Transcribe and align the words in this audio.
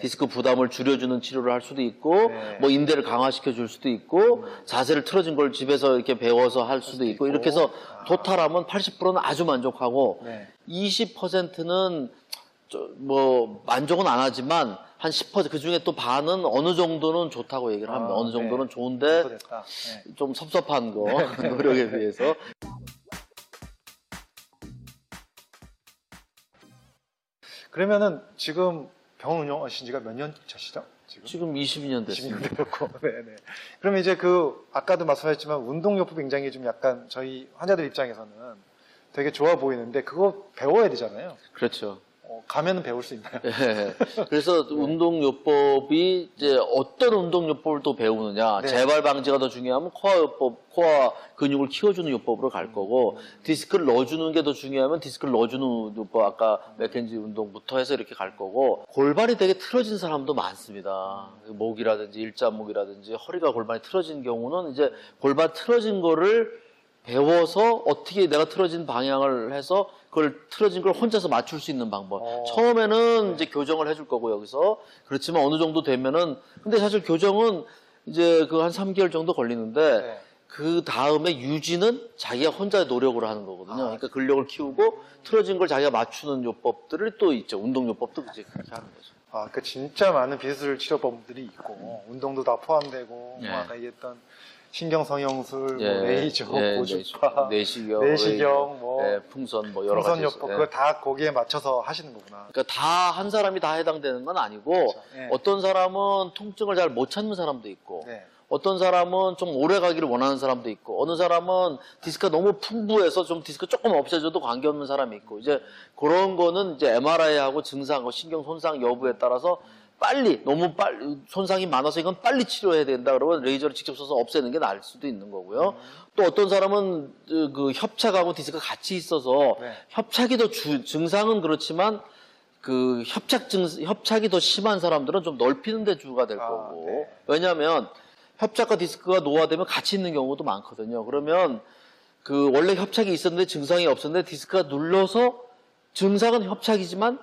디스크 0.00 0.26
부담을 0.26 0.70
줄여주는 0.70 1.20
치료를 1.20 1.52
할 1.52 1.60
수도 1.60 1.82
있고 1.82 2.28
네. 2.28 2.58
뭐 2.60 2.70
인대를 2.70 3.02
강화시켜 3.02 3.52
줄 3.52 3.68
수도 3.68 3.88
있고 3.88 4.44
자세를 4.64 5.04
틀어진 5.04 5.36
걸 5.36 5.52
집에서 5.52 5.94
이렇게 5.96 6.18
배워서 6.18 6.64
할 6.64 6.82
수도 6.82 7.04
있고 7.04 7.26
이렇게 7.26 7.48
해서 7.48 7.70
토탈하면 8.06 8.66
80%는 8.66 9.20
아주 9.22 9.44
만족하고 9.44 10.20
네. 10.24 10.48
20%는 10.68 12.10
뭐 12.96 13.62
만족은 13.66 14.06
안 14.06 14.20
하지만 14.20 14.78
한 14.98 15.10
10%그 15.10 15.58
중에 15.58 15.78
또 15.82 15.92
반은 15.92 16.44
어느 16.44 16.74
정도는 16.74 17.30
좋다고 17.30 17.72
얘기를 17.72 17.92
합니다. 17.92 18.14
아, 18.14 18.18
어느 18.18 18.32
정도는 18.32 18.66
네. 18.66 18.72
좋은데. 18.72 19.24
네. 19.24 20.14
좀 20.16 20.34
섭섭한 20.34 20.92
거 20.92 21.04
노력에 21.48 21.90
비해서 21.90 22.34
그러면은 27.70 28.20
지금 28.36 28.88
병원 29.20 29.42
운영하신 29.42 29.86
지가 29.86 30.00
몇 30.00 30.12
년 30.14 30.34
차시죠? 30.46 30.84
지금? 31.06 31.26
지금 31.26 31.54
22년 31.54 32.06
됐습니다. 32.06 32.38
20년 32.48 32.56
됐고. 32.56 32.88
네네. 33.00 33.36
그러면 33.80 34.00
이제 34.00 34.16
그 34.16 34.66
아까도 34.72 35.04
말씀하셨지만 35.04 35.58
운동요법이 35.58 36.16
굉장히 36.20 36.50
좀 36.50 36.64
약간 36.64 37.06
저희 37.08 37.48
환자들 37.54 37.84
입장에서는 37.86 38.30
되게 39.12 39.30
좋아 39.32 39.56
보이는데 39.56 40.02
그거 40.04 40.48
배워야 40.56 40.88
되잖아요. 40.88 41.36
그렇죠. 41.52 42.00
어, 42.50 42.52
가면은 42.52 42.82
배울 42.82 43.02
수 43.02 43.14
있나요? 43.14 43.40
예. 43.44 43.94
그래서 44.28 44.66
운동요법이 44.68 46.30
이제 46.36 46.58
어떤 46.74 47.14
운동요법을 47.14 47.80
또 47.82 47.94
배우느냐. 47.94 48.60
네. 48.62 48.68
재발 48.68 49.02
방지가 49.02 49.38
더 49.38 49.48
중요하면 49.48 49.90
코어 49.90 50.16
요법, 50.18 50.70
코어 50.70 51.14
근육을 51.36 51.68
키워주는 51.68 52.10
요법으로 52.10 52.50
갈 52.50 52.72
거고, 52.72 53.18
디스크를 53.44 53.86
넣어주는 53.86 54.32
게 54.32 54.40
더 54.42 54.52
중요하면 54.52 55.00
디스크를 55.00 55.32
넣어주는 55.32 55.96
요법, 55.96 56.22
아까 56.22 56.60
맥켄지 56.78 57.16
운동부터 57.16 57.78
해서 57.78 57.94
이렇게 57.94 58.14
갈 58.14 58.36
거고, 58.36 58.84
골반이 58.88 59.36
되게 59.36 59.54
틀어진 59.54 59.98
사람도 59.98 60.34
많습니다. 60.34 61.28
목이라든지 61.46 62.18
일자목이라든지 62.20 63.14
허리가 63.14 63.52
골반이 63.52 63.82
틀어진 63.82 64.22
경우는 64.22 64.72
이제 64.72 64.90
골반 65.20 65.52
틀어진 65.52 66.00
거를 66.00 66.50
배워서 67.04 67.82
어떻게 67.86 68.26
내가 68.28 68.44
틀어진 68.46 68.86
방향을 68.86 69.52
해서 69.52 69.90
그걸 70.10 70.40
틀어진 70.50 70.82
걸 70.82 70.92
혼자서 70.92 71.28
맞출 71.28 71.60
수 71.60 71.70
있는 71.70 71.90
방법. 71.90 72.22
어. 72.22 72.44
처음에는 72.44 73.34
이제 73.34 73.46
교정을 73.46 73.88
해줄 73.88 74.06
거고 74.08 74.30
여기서 74.32 74.80
그렇지만 75.06 75.42
어느 75.44 75.58
정도 75.58 75.82
되면은 75.82 76.36
근데 76.62 76.78
사실 76.78 77.02
교정은 77.02 77.64
이제 78.06 78.46
그 78.46 78.60
한 78.60 78.70
3개월 78.70 79.12
정도 79.12 79.32
걸리는데 79.34 80.00
네. 80.00 80.20
그 80.48 80.82
다음에 80.84 81.38
유지는 81.38 82.08
자기가 82.16 82.50
혼자 82.50 82.84
노력으로 82.84 83.28
하는 83.28 83.46
거거든요. 83.46 83.74
아. 83.74 83.84
그러니까 83.86 84.08
근력을 84.08 84.46
키우고 84.46 84.98
틀어진 85.24 85.58
걸 85.58 85.68
자기가 85.68 85.90
맞추는 85.90 86.42
요법들이 86.44 87.12
또 87.18 87.32
있죠. 87.32 87.58
운동 87.60 87.86
요법도 87.88 88.24
이제 88.32 88.42
그렇게 88.42 88.70
하는 88.72 88.84
거죠. 88.94 89.12
아, 89.32 89.48
그 89.52 89.62
진짜 89.62 90.10
많은 90.10 90.38
비수술 90.38 90.76
치료법들이 90.76 91.44
있고 91.44 92.02
운동도 92.08 92.42
다 92.42 92.56
포함되고 92.56 93.38
예. 93.42 93.48
뭐 93.48 93.58
아까 93.58 93.76
얘기했던 93.76 94.18
신경성형술, 94.72 95.80
예, 95.80 95.94
뭐 95.94 96.02
레이저, 96.04 96.46
예, 96.54 96.76
고주파, 96.76 97.48
내시경, 97.50 98.04
내시경, 98.04 98.78
뭐 98.80 99.04
예, 99.04 99.20
풍선 99.28 99.72
뭐 99.72 99.84
여러 99.86 100.00
가지 100.02 100.22
풍선요법 100.22 100.50
있어요. 100.50 100.62
예. 100.62 100.70
다 100.70 101.00
거기에 101.00 101.30
맞춰서 101.32 101.80
하시는 101.80 102.12
거구나. 102.14 102.46
그러니까 102.52 102.62
다 102.72 103.10
한 103.10 103.28
사람이 103.30 103.58
다 103.60 103.72
해당되는 103.72 104.24
건 104.24 104.36
아니고 104.38 104.94
예. 105.16 105.28
어떤 105.32 105.60
사람은 105.60 106.30
통증을 106.34 106.76
잘 106.76 106.88
못 106.90 107.10
찾는 107.10 107.34
사람도 107.34 107.68
있고 107.68 108.04
네. 108.06 108.24
어떤 108.48 108.78
사람은 108.78 109.36
좀 109.36 109.54
오래 109.56 109.78
가기를 109.80 110.08
원하는 110.08 110.38
사람도 110.38 110.70
있고 110.70 111.02
어느 111.02 111.16
사람은 111.16 111.78
디스크가 112.02 112.36
너무 112.36 112.54
풍부해서 112.54 113.24
좀 113.24 113.42
디스크 113.42 113.66
조금 113.66 113.92
없애줘도 113.92 114.40
관계없는 114.40 114.86
사람이 114.86 115.16
있고 115.16 115.38
이제 115.40 115.60
그런 115.96 116.36
거는 116.36 116.76
이제 116.76 116.94
MRI하고 116.96 117.62
증상, 117.62 118.08
신경 118.10 118.42
손상 118.42 118.80
여부에 118.82 119.14
따라서 119.18 119.60
빨리 120.00 120.42
너무 120.44 120.72
빨리 120.74 121.18
손상이 121.28 121.66
많아서 121.66 122.00
이건 122.00 122.16
빨리 122.22 122.46
치료해야 122.46 122.86
된다 122.86 123.12
그러면 123.12 123.42
레이저를 123.42 123.74
직접 123.74 123.96
써서 123.96 124.14
없애는 124.14 124.50
게 124.50 124.58
나을 124.58 124.82
수도 124.82 125.06
있는 125.06 125.30
거고요. 125.30 125.74
또 126.16 126.22
어떤 126.24 126.48
사람은 126.48 127.12
그- 127.28 127.52
그 127.52 127.72
협착하고 127.72 128.32
디스크가 128.32 128.64
같이 128.64 128.96
있어서 128.96 129.56
네. 129.60 129.72
협착이 129.90 130.38
더 130.38 130.48
주- 130.50 130.84
증상은 130.84 131.42
그렇지만 131.42 132.00
그 132.62 133.02
협착 133.06 133.48
증 133.50 133.64
협착이 133.64 134.30
더 134.30 134.40
심한 134.40 134.80
사람들은 134.80 135.22
좀 135.22 135.36
넓히는 135.36 135.84
데 135.84 135.98
주가 135.98 136.26
될 136.26 136.40
아, 136.40 136.48
거고 136.48 136.84
네. 136.86 137.08
왜냐하면 137.26 137.88
협착과 138.38 138.76
디스크가 138.78 139.20
노화되면 139.20 139.66
같이 139.66 139.96
있는 139.96 140.14
경우도 140.14 140.44
많거든요. 140.44 141.04
그러면 141.04 141.60
그 142.22 142.50
원래 142.54 142.74
협착이 142.74 143.12
있었는데 143.12 143.46
증상이 143.46 143.86
없었는데 143.86 144.28
디스크가 144.28 144.62
눌러서 144.74 145.42
증상은 145.92 146.44
협착이지만 146.44 147.18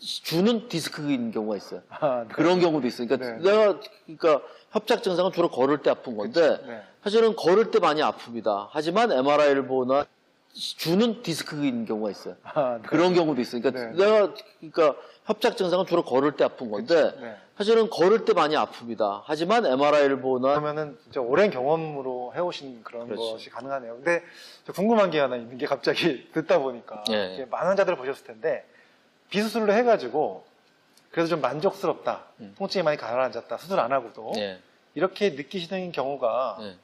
주는 0.00 0.68
디스크인 0.68 1.32
경우가 1.32 1.56
있어요. 1.56 1.82
아, 1.88 2.24
네. 2.28 2.34
그런 2.34 2.60
경우도 2.60 2.86
있어요. 2.86 3.08
그러니까 3.08 3.38
네. 3.38 3.50
내가 3.50 3.80
그러니까 4.04 4.46
협착 4.72 5.02
증상은 5.02 5.32
주로 5.32 5.48
걸을 5.48 5.78
때 5.78 5.90
아픈 5.90 6.16
건데 6.16 6.60
네. 6.66 6.82
사실은 7.02 7.34
걸을 7.34 7.70
때 7.70 7.78
많이 7.78 8.02
아픕니다. 8.02 8.68
하지만 8.70 9.10
MRI를 9.10 9.66
보나 9.66 10.04
주는 10.52 11.22
디스크인 11.22 11.86
경우가 11.86 12.10
있어요. 12.10 12.34
아, 12.42 12.78
네. 12.80 12.88
그런 12.88 13.14
경우도 13.14 13.40
있어요. 13.40 13.62
그러니까 13.62 13.92
네. 13.92 14.04
내가 14.04 14.34
그러니까 14.60 15.00
협착 15.24 15.56
증상은 15.56 15.86
주로 15.86 16.04
걸을 16.04 16.32
때 16.32 16.44
아픈 16.44 16.70
건데 16.70 17.12
네. 17.20 17.36
사실은 17.56 17.88
걸을 17.88 18.26
때 18.26 18.34
많이 18.34 18.54
아픕니다. 18.54 19.22
하지만 19.24 19.64
MRI를 19.64 20.20
보나 20.20 20.48
그러면은 20.50 20.98
진짜 21.04 21.20
오랜 21.22 21.50
경험으로 21.50 22.32
해오신 22.36 22.82
그런 22.84 23.06
그렇죠. 23.06 23.32
것이 23.32 23.48
가능하네요. 23.48 23.94
근데 23.96 24.22
저 24.66 24.72
궁금한 24.72 25.10
게 25.10 25.18
하나 25.20 25.36
있는 25.36 25.56
게 25.56 25.66
갑자기 25.66 26.28
듣다 26.34 26.58
보니까 26.58 27.02
예. 27.10 27.46
많은 27.50 27.68
환자들을 27.68 27.96
보셨을 27.96 28.26
텐데 28.26 28.64
비수술로 29.30 29.72
해가지고 29.72 30.44
그래도 31.10 31.28
좀 31.28 31.40
만족스럽다, 31.40 32.24
음. 32.40 32.54
통증이 32.58 32.82
많이 32.82 32.96
가라앉았다, 32.96 33.56
수술 33.58 33.80
안 33.80 33.92
하고도 33.92 34.32
예. 34.36 34.58
이렇게 34.94 35.30
느끼시는 35.30 35.92
경우가 35.92 36.58
예. 36.60 36.76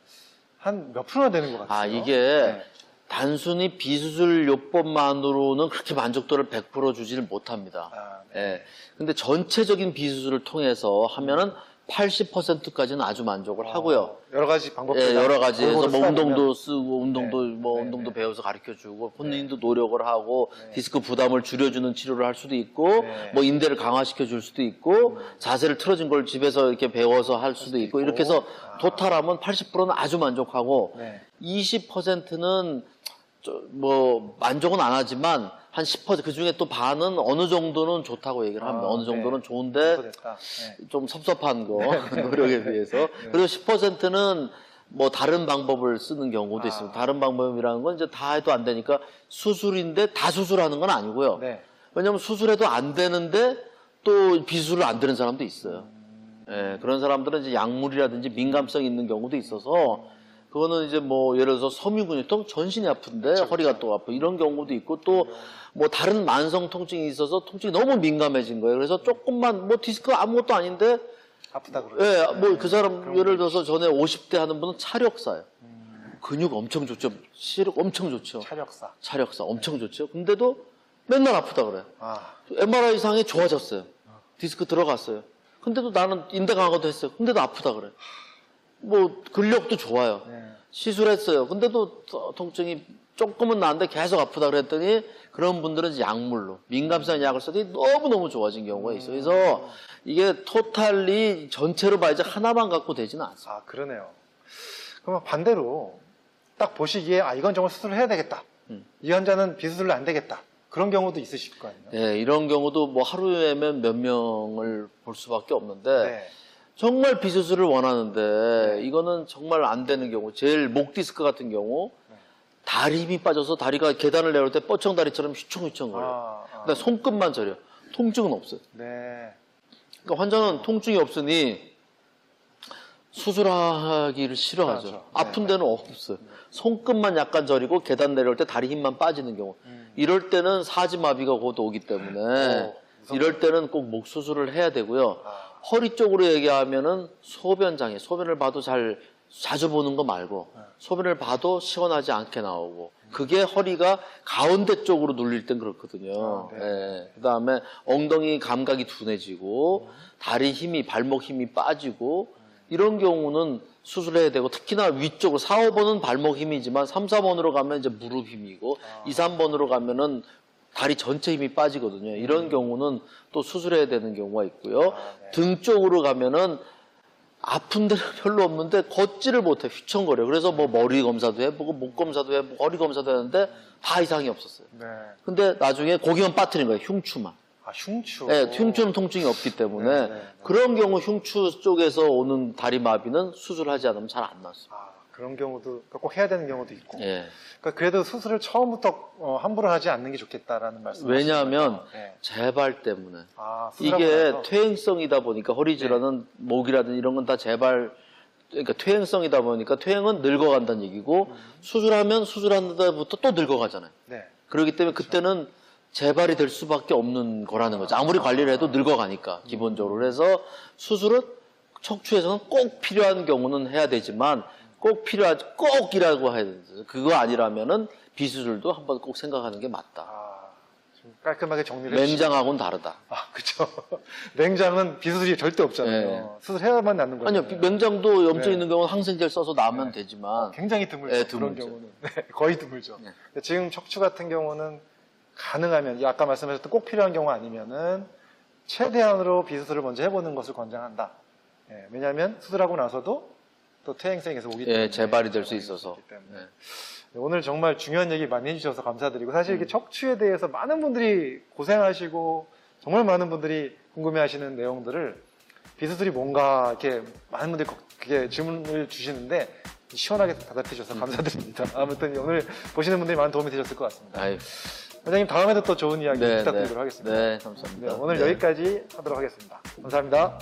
한몇 0.58 1.06
프로나 1.06 1.30
되는 1.30 1.52
것 1.52 1.58
같아요. 1.58 1.78
아 1.78 1.86
이게 1.86 2.16
네. 2.16 2.62
단순히 3.08 3.76
비수술 3.76 4.48
요법만으로는 4.48 5.68
그렇게 5.68 5.92
만족도를 5.94 6.46
100% 6.46 6.94
주지를 6.94 7.24
못합니다. 7.24 7.90
아, 7.92 8.22
네. 8.32 8.40
예. 8.40 8.62
근데 8.96 9.12
전체적인 9.12 9.92
비수술을 9.92 10.44
통해서 10.44 11.06
하면은 11.10 11.52
80%까지는 11.88 13.04
아주 13.04 13.24
만족을 13.24 13.74
하고요. 13.74 14.00
어, 14.00 14.18
여러 14.32 14.46
가지 14.46 14.72
방법들 14.72 15.10
예, 15.10 15.14
여러 15.14 15.38
가지에서 15.38 15.72
골고루 15.74 15.98
뭐 15.98 16.08
운동도 16.08 16.54
쓰고 16.54 17.02
운동도 17.02 17.42
네. 17.42 17.54
뭐 17.54 17.81
네. 18.12 18.20
배워서 18.20 18.42
가르쳐 18.42 18.74
주고 18.76 19.10
본인도 19.12 19.56
노력을 19.56 20.00
하고 20.06 20.52
네. 20.68 20.74
디스크 20.74 21.00
부담을 21.00 21.42
줄여주는 21.42 21.94
치료를 21.94 22.24
할 22.24 22.34
수도 22.34 22.54
있고 22.54 23.02
네. 23.02 23.30
뭐 23.34 23.42
인대를 23.42 23.76
강화시켜 23.76 24.26
줄 24.26 24.42
수도 24.42 24.62
있고 24.62 25.18
자세를 25.38 25.78
틀어진 25.78 26.08
걸 26.08 26.26
집에서 26.26 26.68
이렇게 26.68 26.90
배워서 26.92 27.36
할 27.36 27.54
수도 27.54 27.78
있고 27.78 28.00
이렇게 28.00 28.20
해서 28.20 28.44
아. 28.72 28.78
토탈하면 28.78 29.40
80%는 29.40 29.94
아주 29.96 30.18
만족하고 30.18 30.94
네. 30.96 31.20
20%는 31.42 32.84
뭐 33.70 34.36
만족은 34.38 34.80
안 34.80 34.92
하지만 34.92 35.50
한 35.72 35.84
10%그 35.84 36.32
중에 36.32 36.52
또 36.58 36.66
반은 36.66 37.18
어느 37.18 37.48
정도는 37.48 38.04
좋다고 38.04 38.46
얘기를 38.46 38.64
합니다. 38.66 38.86
아, 38.86 38.90
어느 38.90 39.04
정도는 39.04 39.40
네. 39.40 39.46
좋은데. 39.46 39.96
네. 40.02 40.86
좀 40.90 41.08
섭섭한 41.08 41.66
거 41.66 41.78
노력에 42.30 42.62
비해서 42.62 43.08
그리고 43.32 43.46
10%는 43.46 44.50
뭐 44.94 45.10
다른 45.10 45.46
방법을 45.46 45.98
쓰는 45.98 46.30
경우도 46.30 46.64
아. 46.64 46.68
있습니다. 46.68 46.98
다른 46.98 47.20
방법이라는 47.20 47.82
건 47.82 47.96
이제 47.96 48.08
다 48.10 48.32
해도 48.32 48.52
안 48.52 48.64
되니까 48.64 48.98
수술인데 49.28 50.12
다 50.12 50.30
수술하는 50.30 50.80
건 50.80 50.90
아니고요. 50.90 51.38
네. 51.38 51.62
왜냐하면 51.94 52.18
수술해도 52.18 52.66
안 52.66 52.94
되는데 52.94 53.56
또 54.04 54.44
비수술을 54.44 54.82
안 54.82 55.00
되는 55.00 55.14
사람도 55.14 55.44
있어요. 55.44 55.84
예, 56.50 56.78
그런 56.80 57.00
사람들은 57.00 57.42
이제 57.42 57.54
약물이라든지 57.54 58.30
민감성 58.30 58.84
있는 58.84 59.06
경우도 59.06 59.36
있어서 59.36 60.04
그거는 60.50 60.86
이제 60.86 61.00
뭐 61.00 61.36
예를 61.36 61.58
들어서 61.58 61.70
섬유근육통 61.70 62.46
전신이 62.46 62.86
아픈데 62.88 63.42
허리가 63.42 63.78
또 63.78 63.94
아프 63.94 64.12
이런 64.12 64.36
경우도 64.36 64.74
있고 64.74 65.00
또 65.00 65.26
뭐 65.74 65.88
다른 65.88 66.24
만성 66.24 66.68
통증이 66.68 67.08
있어서 67.08 67.44
통증이 67.44 67.72
너무 67.72 67.96
민감해진 67.96 68.60
거예요. 68.60 68.76
그래서 68.76 69.02
조금만 69.02 69.68
뭐 69.68 69.78
디스크 69.80 70.12
아무것도 70.12 70.54
아닌데 70.54 70.98
아프다 71.52 71.82
그러죠. 71.82 72.04
예, 72.04 72.26
뭐그 72.38 72.68
사람 72.68 73.00
그런 73.00 73.18
예를 73.18 73.36
거 73.36 73.48
들어서 73.48 73.64
전에 73.64 73.86
50대 73.88 74.38
하는 74.38 74.60
분은 74.60 74.78
차력사예요. 74.78 75.44
근육 76.20 76.54
엄청 76.54 76.86
좋죠. 76.86 77.10
시력 77.34 77.78
엄청 77.78 78.10
좋죠. 78.10 78.40
차력사. 78.40 78.92
차력사 79.00 79.44
엄청 79.44 79.78
좋죠. 79.78 80.06
근데도 80.08 80.64
맨날 81.06 81.34
아프다 81.34 81.64
그래요. 81.64 81.84
아, 81.98 82.34
MRI 82.56 82.98
상에 82.98 83.24
좋아졌어요. 83.24 83.84
디스크 84.38 84.64
들어갔어요. 84.66 85.24
근데도 85.60 85.90
나는 85.90 86.22
인대 86.30 86.54
강화도 86.54 86.86
했어요. 86.88 87.10
근데도 87.16 87.40
아프다 87.40 87.72
그래. 87.74 87.90
뭐 88.78 89.22
근력도 89.32 89.76
좋아요. 89.76 90.22
네. 90.28 90.42
시술했어요. 90.70 91.46
근데도 91.48 92.04
더- 92.08 92.32
통증이 92.36 92.84
조금은 93.16 93.60
나는데 93.60 93.86
계속 93.86 94.18
아프다 94.20 94.50
그랬더니 94.50 95.04
그런 95.32 95.62
분들은 95.62 95.98
약물로 95.98 96.60
민감성 96.66 97.22
약을 97.22 97.40
써도 97.40 97.62
너무 97.72 98.08
너무 98.08 98.28
좋아진 98.30 98.66
경우가 98.66 98.92
있어요. 98.94 99.10
그래서 99.10 99.68
이게 100.04 100.44
토탈리 100.44 101.48
전체로 101.50 102.00
봐야지 102.00 102.22
하나만 102.22 102.68
갖고 102.68 102.94
되지는 102.94 103.24
않습니다. 103.24 103.52
아, 103.52 103.62
그러네요. 103.64 104.08
그러면 105.02 105.24
반대로 105.24 105.98
딱 106.58 106.74
보시기에 106.74 107.20
아 107.20 107.34
이건 107.34 107.54
정말 107.54 107.70
수술을 107.70 107.96
해야 107.96 108.06
되겠다. 108.06 108.44
음. 108.70 108.84
이 109.00 109.10
환자는 109.10 109.56
비수술로 109.56 109.92
안 109.92 110.04
되겠다. 110.04 110.42
그런 110.68 110.90
경우도 110.90 111.20
있으실 111.20 111.58
거 111.58 111.68
아니에요? 111.68 111.84
네, 111.90 112.18
이런 112.18 112.48
경우도 112.48 112.86
뭐 112.88 113.02
하루에면 113.02 113.82
몇 113.82 113.94
명을 113.94 114.88
볼 115.04 115.14
수밖에 115.14 115.52
없는데 115.54 116.04
네. 116.04 116.28
정말 116.76 117.20
비수술을 117.20 117.64
원하는데 117.64 118.76
네. 118.76 118.82
이거는 118.86 119.26
정말 119.26 119.64
안 119.64 119.84
되는 119.84 120.10
경우 120.10 120.32
제일 120.32 120.68
목 120.68 120.94
디스크 120.94 121.22
같은 121.22 121.50
경우 121.50 121.90
네. 121.90 122.01
다리 122.64 123.02
힘이 123.02 123.18
빠져서 123.18 123.56
다리가 123.56 123.94
계단을 123.94 124.32
내려올 124.32 124.50
때 124.52 124.60
뻗청 124.60 124.94
다리처럼 124.96 125.32
휘청휘청 125.32 125.92
거려요. 125.92 126.10
아, 126.10 126.44
아. 126.56 126.64
근데 126.64 126.74
손끝만 126.80 127.32
저려. 127.32 127.54
통증은 127.94 128.32
없어요. 128.32 128.60
네. 128.72 128.84
그러니까 130.02 130.22
환자는 130.22 130.62
통증이 130.62 130.96
없으니 130.96 131.72
수술하기를 133.10 134.36
싫어하죠. 134.36 134.86
싫어하죠. 134.86 135.04
아픈 135.12 135.42
네. 135.42 135.48
데는 135.54 135.66
없어요. 135.66 136.16
손끝만 136.50 137.16
약간 137.16 137.46
저리고 137.46 137.80
계단 137.80 138.14
내려올 138.14 138.36
때 138.36 138.44
다리 138.46 138.68
힘만 138.68 138.96
빠지는 138.96 139.36
경우. 139.36 139.56
음. 139.66 139.92
이럴 139.96 140.30
때는 140.30 140.64
사지마비가 140.64 141.34
곧 141.34 141.58
오기 141.58 141.80
때문에 141.80 142.18
오, 142.62 142.74
무섭다. 143.00 143.14
이럴 143.14 143.40
때는 143.40 143.68
꼭 143.70 143.82
목 143.84 144.06
수술을 144.06 144.54
해야 144.54 144.70
되고요. 144.70 145.20
아, 145.24 145.30
허리 145.70 145.94
쪽으로 145.96 146.24
얘기하면은 146.24 147.08
소변 147.20 147.76
장애, 147.76 147.98
소변을 147.98 148.38
봐도 148.38 148.62
잘 148.62 148.98
자주 149.40 149.70
보는 149.70 149.96
거 149.96 150.04
말고 150.04 150.52
네. 150.54 150.62
소변을 150.78 151.18
봐도 151.18 151.58
시원하지 151.58 152.12
않게 152.12 152.42
나오고 152.42 152.92
그게 153.10 153.42
허리가 153.42 153.98
가운데 154.24 154.84
쪽으로 154.84 155.14
눌릴 155.14 155.46
땐 155.46 155.58
그렇거든요. 155.58 156.48
아, 156.52 156.56
네. 156.56 156.64
예. 156.64 157.12
그다음에 157.14 157.60
엉덩이 157.84 158.38
감각이 158.38 158.86
둔해지고 158.86 159.88
다리 160.18 160.52
힘이 160.52 160.84
발목 160.84 161.22
힘이 161.22 161.52
빠지고 161.52 162.34
이런 162.68 162.98
경우는 162.98 163.60
수술해야 163.82 164.30
되고 164.30 164.48
특히나 164.48 164.84
위쪽으로 164.86 165.38
4, 165.38 165.70
5번은 165.70 166.00
발목 166.00 166.36
힘이지만 166.36 166.86
3, 166.86 167.06
4번으로 167.06 167.52
가면 167.52 167.80
이제 167.80 167.88
무릎 167.88 168.28
힘이고 168.28 168.78
아. 168.80 169.04
2, 169.06 169.10
3번으로 169.12 169.68
가면은 169.68 170.22
다리 170.74 170.96
전체 170.96 171.32
힘이 171.32 171.54
빠지거든요. 171.54 172.16
이런 172.16 172.48
경우는 172.48 173.00
또 173.32 173.42
수술해야 173.42 173.88
되는 173.88 174.14
경우가 174.14 174.44
있고요. 174.44 174.80
음. 174.80 174.92
아, 174.94 175.14
네. 175.22 175.30
등 175.32 175.60
쪽으로 175.60 176.02
가면은 176.02 176.58
아픈 177.42 177.88
데는 177.88 178.02
별로 178.22 178.44
없는데 178.44 178.82
걷지를 178.82 179.42
못해 179.42 179.68
휘청거려. 179.68 180.24
그래서 180.26 180.52
뭐 180.52 180.68
머리 180.68 181.02
검사도 181.02 181.42
해보고 181.42 181.72
목 181.72 181.96
검사도 181.96 182.32
해보고 182.32 182.64
허리 182.64 182.78
검사도 182.78 183.10
했는데 183.10 183.52
다 183.82 184.00
이상이 184.00 184.28
없었어요. 184.28 184.66
네. 184.78 184.86
근데 185.24 185.54
나중에 185.58 185.96
고기만 185.96 186.34
빠뜨린 186.34 186.68
거예요. 186.68 186.80
흉추만. 186.82 187.32
아, 187.64 187.70
흉추. 187.74 188.26
네, 188.26 188.44
흉추는 188.52 188.92
통증이 188.92 189.24
없기 189.24 189.56
때문에 189.56 189.88
네, 189.88 190.00
네, 190.08 190.14
네. 190.14 190.22
그런 190.42 190.74
경우 190.74 190.98
흉추 190.98 191.60
쪽에서 191.62 192.02
오는 192.08 192.54
다리 192.56 192.78
마비는 192.78 193.32
수술하지 193.34 193.86
않으면 193.88 194.08
잘안 194.08 194.30
나왔어요. 194.42 194.68
아, 194.70 194.90
그런 195.12 195.36
경우도 195.36 195.84
꼭 195.90 196.16
해야 196.16 196.26
되는 196.28 196.46
경우도 196.48 196.72
있고. 196.74 196.98
예. 197.00 197.26
그러니까 197.60 197.78
그래도 197.78 198.02
수술을 198.02 198.40
처음부터 198.40 199.12
어, 199.18 199.36
함부로 199.40 199.68
하지 199.70 199.88
않는 199.90 200.10
게 200.10 200.16
좋겠다라는 200.16 200.82
말씀. 200.82 201.06
왜냐하면 201.08 201.80
네. 201.92 202.14
재발 202.22 202.82
때문에 202.82 203.18
아, 203.36 203.70
이게? 203.78 204.32
퇴행성이다 204.44 205.20
보니까 205.20 205.52
허리 205.52 205.76
질환은 205.78 206.26
목이라든 206.38 206.94
이런 206.96 207.14
건 207.14 207.22
다 207.26 207.36
재발 207.36 207.92
그러니까 208.50 208.72
퇴행성이다 208.72 209.42
보니까 209.42 209.76
퇴행은 209.78 210.22
늙어간다는 210.22 210.82
얘기고 210.82 211.30
수술하면 211.60 212.24
수술한 212.24 212.76
데부터 212.76 213.16
또 213.18 213.30
늙어가잖아요. 213.30 213.90
네. 214.06 214.24
그렇기 214.48 214.76
때문에 214.76 214.94
그때는 214.94 215.46
재발이 215.92 216.36
될 216.36 216.48
수밖에 216.48 216.94
없는 216.94 217.44
거라는 217.44 217.78
거죠. 217.78 217.94
아무리 217.96 218.18
관리를 218.18 218.52
해도 218.52 218.68
늙어가니까 218.68 219.42
기본적으로. 219.46 219.94
그래서 219.94 220.42
수술은 220.76 221.20
척추에서는 221.82 222.38
꼭 222.48 222.80
필요한 222.80 223.24
경우는 223.26 223.68
해야 223.70 223.88
되지만 223.88 224.42
꼭 224.82 225.04
필요하지 225.04 225.44
꼭이라고 225.56 226.34
해야 226.34 226.44
되죠. 226.44 226.84
그거 226.88 227.14
아니라면은 227.14 227.86
비수술도 228.16 228.72
한번 228.72 228.98
꼭 228.98 229.16
생각하는 229.16 229.60
게 229.60 229.68
맞다. 229.68 230.02
아, 230.02 230.48
좀 231.00 231.14
깔끔하게 231.22 231.62
정리를. 231.62 231.96
맹장하고는 231.96 232.58
다르다. 232.58 232.96
아, 233.08 233.28
그쵸. 233.32 233.64
맹장은 234.34 234.98
비수술이 234.98 235.36
절대 235.36 235.62
없잖아요. 235.62 236.10
네. 236.10 236.28
수술해야만 236.40 236.96
낫는 236.96 237.20
거예요. 237.20 237.28
아니요, 237.28 237.58
맹장도 237.60 238.24
염증 238.28 238.42
네. 238.42 238.52
있는 238.54 238.68
경우는 238.68 238.88
항생제를 238.90 239.30
써서 239.30 239.54
나으면 239.54 239.92
되지만 239.92 240.50
굉장히 240.50 240.88
드물죠. 240.88 241.14
네, 241.14 241.24
그런 241.24 241.54
드물죠. 241.54 241.64
경우는. 241.64 241.90
네, 242.02 242.26
거의 242.32 242.58
드물죠. 242.58 242.98
네. 243.00 243.40
지금 243.40 243.70
척추 243.70 244.00
같은 244.00 244.28
경우는 244.28 244.80
가능하면, 245.36 246.00
이 246.00 246.04
아까 246.06 246.26
말씀하셨던 246.26 246.70
꼭 246.70 246.84
필요한 246.84 247.12
경우 247.12 247.30
아니면은 247.30 248.04
최대한으로 248.66 249.44
비수술을 249.44 249.80
먼저 249.80 250.02
해보는 250.02 250.34
것을 250.34 250.54
권장한다. 250.54 251.12
예, 251.70 251.86
왜냐하면 251.90 252.36
수술하고 252.40 252.74
나서도 252.76 253.30
또 253.84 253.96
퇴행성이 253.96 254.34
계속 254.36 254.54
오기 254.54 254.64
때문에. 254.64 254.84
예, 254.84 254.90
재발이 254.90 255.30
될 255.30 255.44
수 255.44 255.54
있어서. 255.54 255.96
네. 256.08 256.16
네, 256.32 256.38
오늘 257.14 257.42
정말 257.42 257.76
중요한 257.78 258.10
얘기 258.12 258.26
많이 258.26 258.48
해주셔서 258.50 258.82
감사드리고 258.82 259.32
사실 259.32 259.54
음. 259.54 259.58
이렇게 259.58 259.70
척추에 259.70 260.18
대해서 260.18 260.48
많은 260.48 260.80
분들이 260.80 261.42
고생하시고 261.56 262.46
정말 262.80 263.04
많은 263.04 263.28
분들이 263.28 263.76
궁금해하시는 263.94 264.56
내용들을 264.56 265.22
비수술이 265.76 266.10
뭔가 266.10 266.68
이렇게 266.80 267.02
많은 267.30 267.50
분들이 267.50 267.68
거- 267.68 267.76
그게 267.98 268.28
질문을 268.28 268.88
주시는데 268.88 269.62
시원하게 269.92 270.38
대답해 270.38 270.68
주셔서 270.70 270.94
감사드립니다. 270.98 271.64
아무튼 271.74 272.16
오늘 272.18 272.46
보시는 272.74 272.98
분들이 272.98 273.16
많은 273.16 273.30
도움이 273.30 273.50
되셨을 273.50 273.76
것 273.76 273.84
같습니다. 273.90 274.22
아유, 274.22 274.38
원장님 275.04 275.26
다음에도 275.26 275.62
또 275.62 275.76
좋은 275.76 276.00
이야기 276.00 276.20
네, 276.20 276.38
부탁드리도록 276.38 276.72
네. 276.74 276.78
하겠습니다. 276.78 277.14
네, 277.16 277.30
네, 277.36 277.38
감사합니다. 277.44 277.94
오늘 277.96 278.16
네. 278.18 278.22
여기까지 278.30 278.84
하도록 278.96 279.18
하겠습니다. 279.18 279.60
감사합니다. 279.82 280.38